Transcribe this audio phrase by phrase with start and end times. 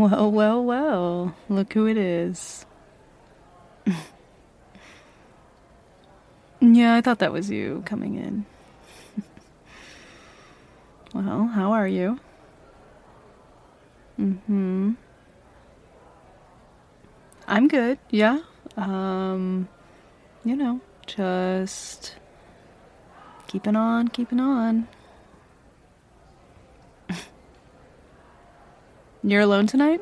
[0.00, 1.36] Well, well, well.
[1.50, 2.64] Look who it is.
[6.58, 8.46] yeah, I thought that was you coming in.
[11.14, 12.18] well, how are you?
[14.18, 14.92] Mm hmm.
[17.46, 18.38] I'm good, yeah.
[18.78, 19.68] Um,
[20.46, 22.16] you know, just
[23.48, 24.88] keeping on, keeping on.
[29.22, 30.00] You're alone tonight?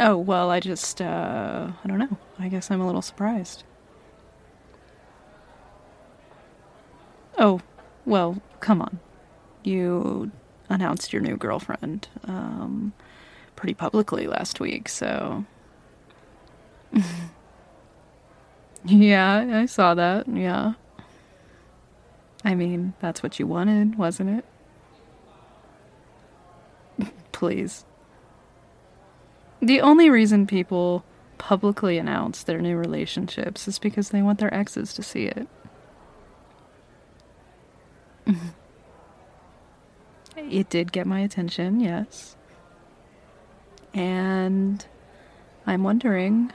[0.00, 2.16] Oh, well, I just, uh, I don't know.
[2.38, 3.62] I guess I'm a little surprised.
[7.38, 7.60] Oh,
[8.06, 9.00] well, come on.
[9.62, 10.32] You
[10.68, 12.94] announced your new girlfriend, um,
[13.54, 15.44] pretty publicly last week, so.
[18.84, 20.72] yeah, I saw that, yeah.
[22.44, 24.44] I mean, that's what you wanted, wasn't it?
[27.44, 27.84] Please.
[29.60, 31.04] The only reason people
[31.36, 35.46] publicly announce their new relationships is because they want their exes to see it.
[40.38, 42.34] it did get my attention, yes.
[43.92, 44.86] And
[45.66, 46.50] I'm wondering,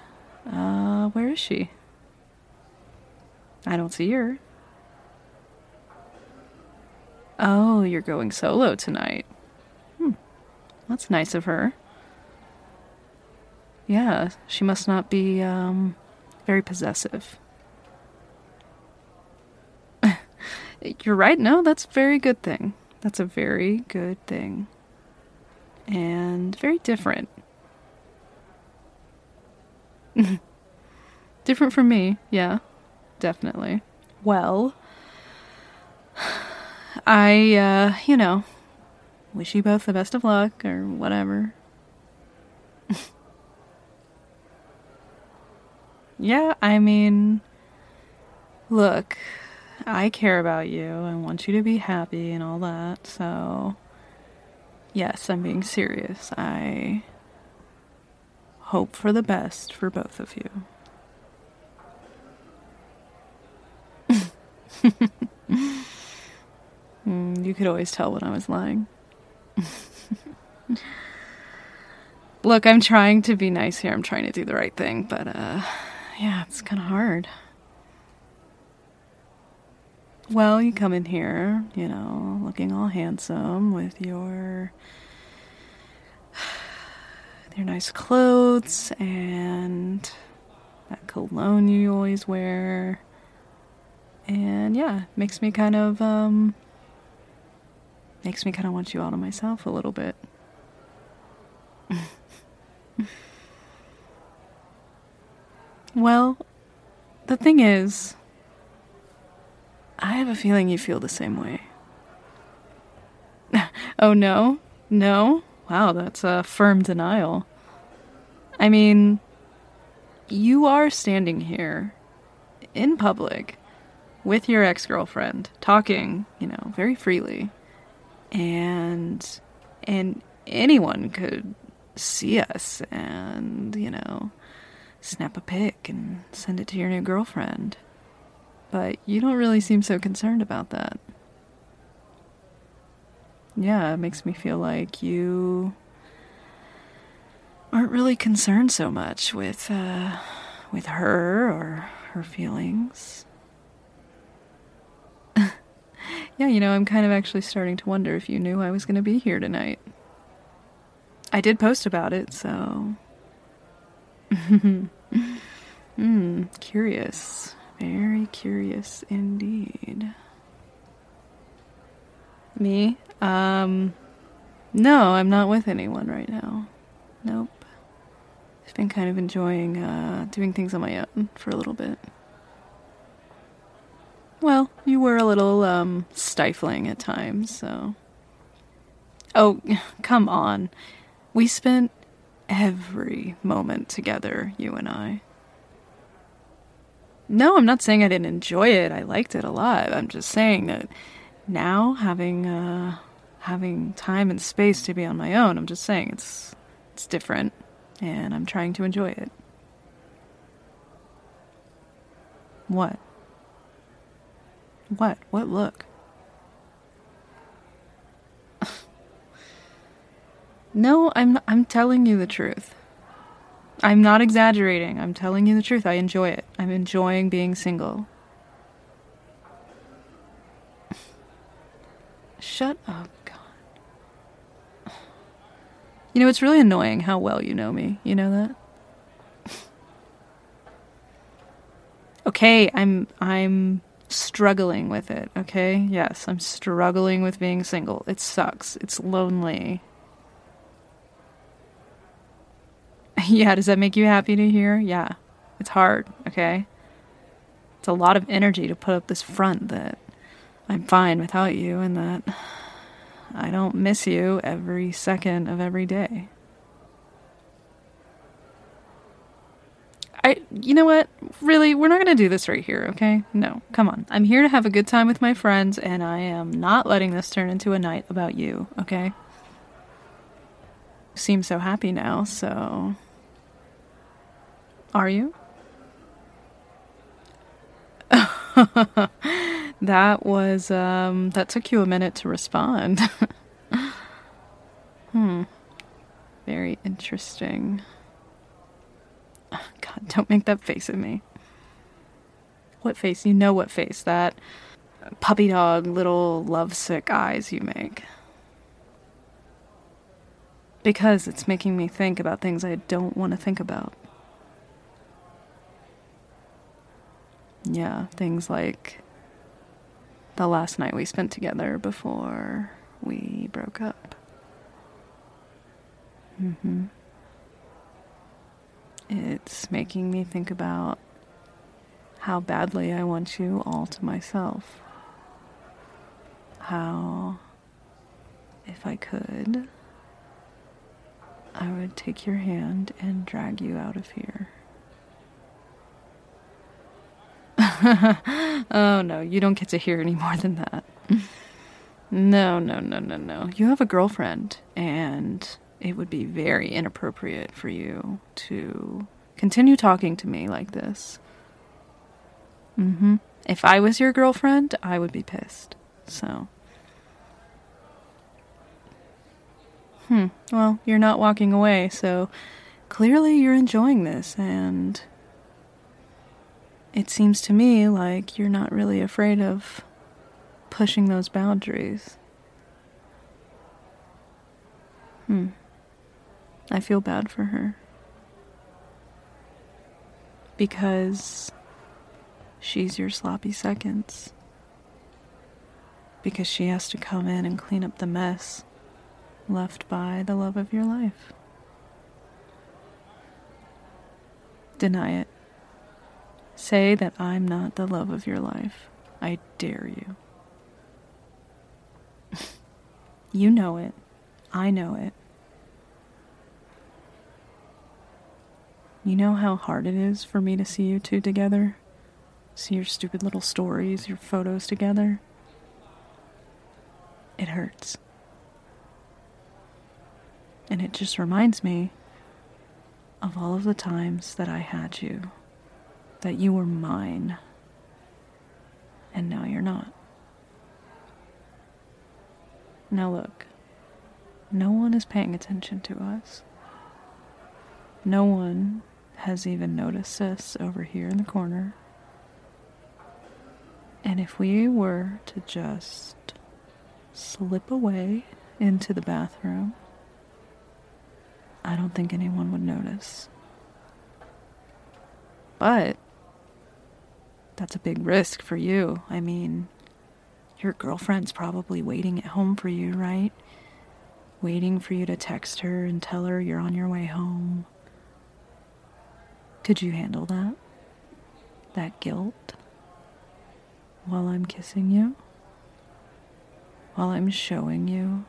[0.52, 1.70] uh, where is she?
[3.68, 4.40] I don't see her.
[7.38, 9.28] Oh, you're going solo tonight.
[10.90, 11.74] That's nice of her.
[13.88, 15.96] Yeah, she must not be, um,
[16.46, 17.38] very possessive.
[21.04, 21.40] You're right.
[21.40, 22.74] No, that's a very good thing.
[23.02, 24.68] That's a very good thing.
[25.88, 27.30] And very different.
[31.46, 32.60] different from me, yeah,
[33.20, 33.82] definitely.
[34.24, 34.74] Well,
[37.08, 38.44] I, uh, you know,
[39.34, 41.54] wish you both the best of luck or whatever.
[46.20, 47.42] yeah, I mean,
[48.70, 49.18] look,
[49.86, 50.90] I care about you.
[50.90, 53.08] I want you to be happy and all that.
[53.08, 53.76] So,
[54.94, 56.32] yes, I'm being serious.
[56.38, 57.04] I
[58.60, 60.50] hope for the best for both of you.
[67.08, 68.88] mm, you could always tell when I was lying.
[72.44, 73.92] Look, I'm trying to be nice here.
[73.92, 75.62] I'm trying to do the right thing, but uh
[76.20, 77.28] yeah, it's kind of hard.
[80.32, 84.72] Well, you come in here, you know, looking all handsome with your
[87.58, 90.10] your nice clothes and
[90.90, 93.02] that cologne you always wear.
[94.28, 96.54] And yeah, makes me kind of um
[98.24, 100.16] makes me kind of want you all to myself a little bit.
[105.96, 106.38] well,
[107.28, 108.16] the thing is,
[109.98, 111.62] I have a feeling you feel the same way.
[114.00, 114.60] oh no?
[114.90, 115.44] No?
[115.70, 117.46] Wow, that's a firm denial.
[118.60, 119.20] I mean,
[120.28, 121.94] you are standing here
[122.74, 123.58] in public
[124.24, 127.50] with your ex girlfriend, talking, you know, very freely.
[128.32, 129.40] And
[129.84, 131.56] and anyone could
[131.96, 134.32] see us and, you know,
[135.02, 137.78] snap a pic and send it to your new girlfriend.
[138.72, 141.00] But you don't really seem so concerned about that.
[143.56, 145.74] Yeah, it makes me feel like you
[147.74, 150.18] aren't really concerned so much with uh,
[150.72, 153.26] with her or her feelings.
[156.40, 158.86] Yeah, you know, I'm kind of actually starting to wonder if you knew I was
[158.86, 159.78] going to be here tonight.
[161.32, 162.96] I did post about it, so.
[166.00, 167.56] Hmm, curious.
[167.78, 170.14] Very curious indeed.
[172.58, 172.96] Me?
[173.20, 173.94] Um,
[174.72, 176.70] no, I'm not with anyone right now.
[177.26, 177.66] Nope.
[178.66, 182.00] I've been kind of enjoying uh, doing things on my own for a little bit.
[184.40, 187.96] Well, you were a little um, stifling at times, so.
[189.36, 189.62] Oh,
[190.02, 190.70] come on.
[191.34, 191.92] We spent
[192.50, 195.22] every moment together, you and I.
[197.28, 198.92] No, I'm not saying I didn't enjoy it.
[198.92, 199.94] I liked it a lot.
[199.94, 200.90] I'm just saying that
[201.48, 202.98] now having uh
[203.40, 206.56] having time and space to be on my own, I'm just saying it's
[206.94, 207.54] it's different
[208.02, 209.32] and I'm trying to enjoy it.
[212.68, 213.00] What?
[214.98, 215.18] What?
[215.30, 215.86] What look?
[220.72, 222.76] No, I'm I'm telling you the truth.
[223.82, 225.00] I'm not exaggerating.
[225.00, 225.88] I'm telling you the truth.
[225.88, 226.46] I enjoy it.
[226.60, 228.08] I'm enjoying being single.
[232.40, 233.36] Shut up, God.
[236.14, 238.00] You know, it's really annoying how well you know me.
[238.04, 238.56] You know
[239.46, 239.56] that?
[242.28, 245.78] okay, I'm I'm struggling with it, okay?
[245.90, 248.04] Yes, I'm struggling with being single.
[248.08, 248.76] It sucks.
[248.78, 249.82] It's lonely.
[253.28, 254.78] yeah, does that make you happy to hear?
[254.78, 255.14] Yeah.
[255.60, 256.66] It's hard, okay?
[257.80, 259.98] It's a lot of energy to put up this front that
[260.68, 262.24] I'm fine without you and that
[263.34, 266.30] I don't miss you every second of every day.
[270.24, 271.10] I, you know what?
[271.42, 273.24] Really, we're not going to do this right here, okay?
[273.34, 274.06] No, come on.
[274.10, 277.12] I'm here to have a good time with my friends, and I am not letting
[277.12, 279.06] this turn into a night about you, okay?
[279.06, 279.14] You
[281.16, 282.96] seem so happy now, so.
[284.94, 285.34] Are you?
[289.82, 293.00] that was, um, that took you a minute to respond.
[295.12, 295.44] hmm.
[296.46, 297.82] Very interesting.
[300.16, 301.22] Don't make that face at me.
[302.82, 303.26] What face?
[303.26, 304.02] You know what face.
[304.04, 304.36] That
[305.20, 308.04] puppy dog, little lovesick eyes you make.
[310.82, 313.94] Because it's making me think about things I don't want to think about.
[317.66, 319.02] Yeah, things like
[320.38, 322.72] the last night we spent together before
[323.02, 324.16] we broke up.
[326.42, 326.86] Mm hmm.
[329.10, 331.00] It's making me think about
[332.20, 334.82] how badly I want you all to myself.
[336.60, 337.40] How,
[338.68, 339.68] if I could,
[341.56, 344.50] I would take your hand and drag you out of here.
[348.72, 350.84] oh no, you don't get to hear any more than that.
[352.12, 353.50] no, no, no, no, no.
[353.56, 360.18] You have a girlfriend, and it would be very inappropriate for you to continue talking
[360.18, 361.20] to me like this.
[362.78, 363.16] Mm-hmm.
[363.46, 365.76] If I was your girlfriend, I would be pissed.
[366.08, 366.48] So.
[370.08, 370.28] Hmm.
[370.52, 372.30] Well, you're not walking away, so
[372.90, 375.00] clearly you're enjoying this, and
[376.94, 379.82] it seems to me like you're not really afraid of
[380.70, 382.18] pushing those boundaries.
[385.28, 385.50] Hmm.
[386.72, 387.76] I feel bad for her.
[390.58, 391.52] Because
[392.60, 394.34] she's your sloppy seconds.
[396.22, 398.64] Because she has to come in and clean up the mess
[399.48, 401.34] left by the love of your life.
[404.78, 405.28] Deny it.
[406.56, 408.90] Say that I'm not the love of your life.
[409.22, 410.16] I dare you.
[413.32, 413.94] you know it.
[414.54, 415.14] I know it.
[419.06, 421.78] You know how hard it is for me to see you two together?
[422.54, 425.22] See your stupid little stories, your photos together?
[427.38, 427.98] It hurts.
[430.70, 431.92] And it just reminds me
[433.22, 435.32] of all of the times that I had you,
[436.22, 437.38] that you were mine,
[439.14, 439.94] and now you're not.
[442.92, 443.46] Now look,
[444.52, 446.44] no one is paying attention to us.
[448.06, 448.82] No one
[449.18, 451.76] has even noticed us over here in the corner.
[454.04, 456.16] And if we were to just
[457.14, 458.26] slip away
[458.60, 459.74] into the bathroom,
[461.64, 463.28] I don't think anyone would notice.
[465.58, 465.98] But
[467.58, 469.04] that's a big risk for you.
[469.10, 469.68] I mean,
[470.60, 473.34] your girlfriend's probably waiting at home for you, right?
[474.42, 477.66] Waiting for you to text her and tell her you're on your way home.
[479.70, 480.56] Could you handle that?
[481.76, 482.56] That guilt?
[484.08, 485.16] While I'm kissing you?
[486.96, 488.26] While I'm showing you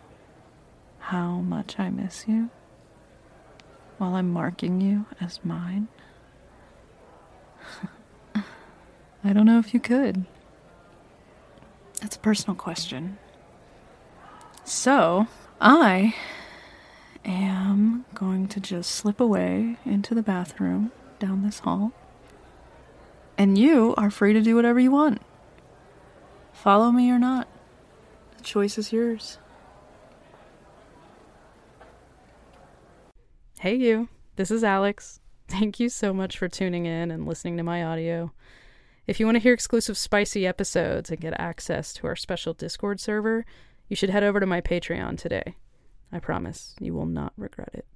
[0.98, 2.50] how much I miss you?
[3.96, 5.88] While I'm marking you as mine?
[8.34, 10.26] I don't know if you could.
[12.02, 13.16] That's a personal question.
[14.66, 15.26] So,
[15.58, 16.14] I
[17.24, 21.92] am going to just slip away into the bathroom down this hall.
[23.38, 25.22] And you are free to do whatever you want.
[26.52, 27.48] Follow me or not.
[28.36, 29.38] The choice is yours.
[33.60, 34.08] Hey, you.
[34.36, 35.20] This is Alex.
[35.48, 38.32] Thank you so much for tuning in and listening to my audio.
[39.06, 43.00] If you want to hear exclusive spicy episodes and get access to our special Discord
[43.00, 43.44] server,
[43.88, 45.56] you should head over to my Patreon today.
[46.12, 47.86] I promise you will not regret it.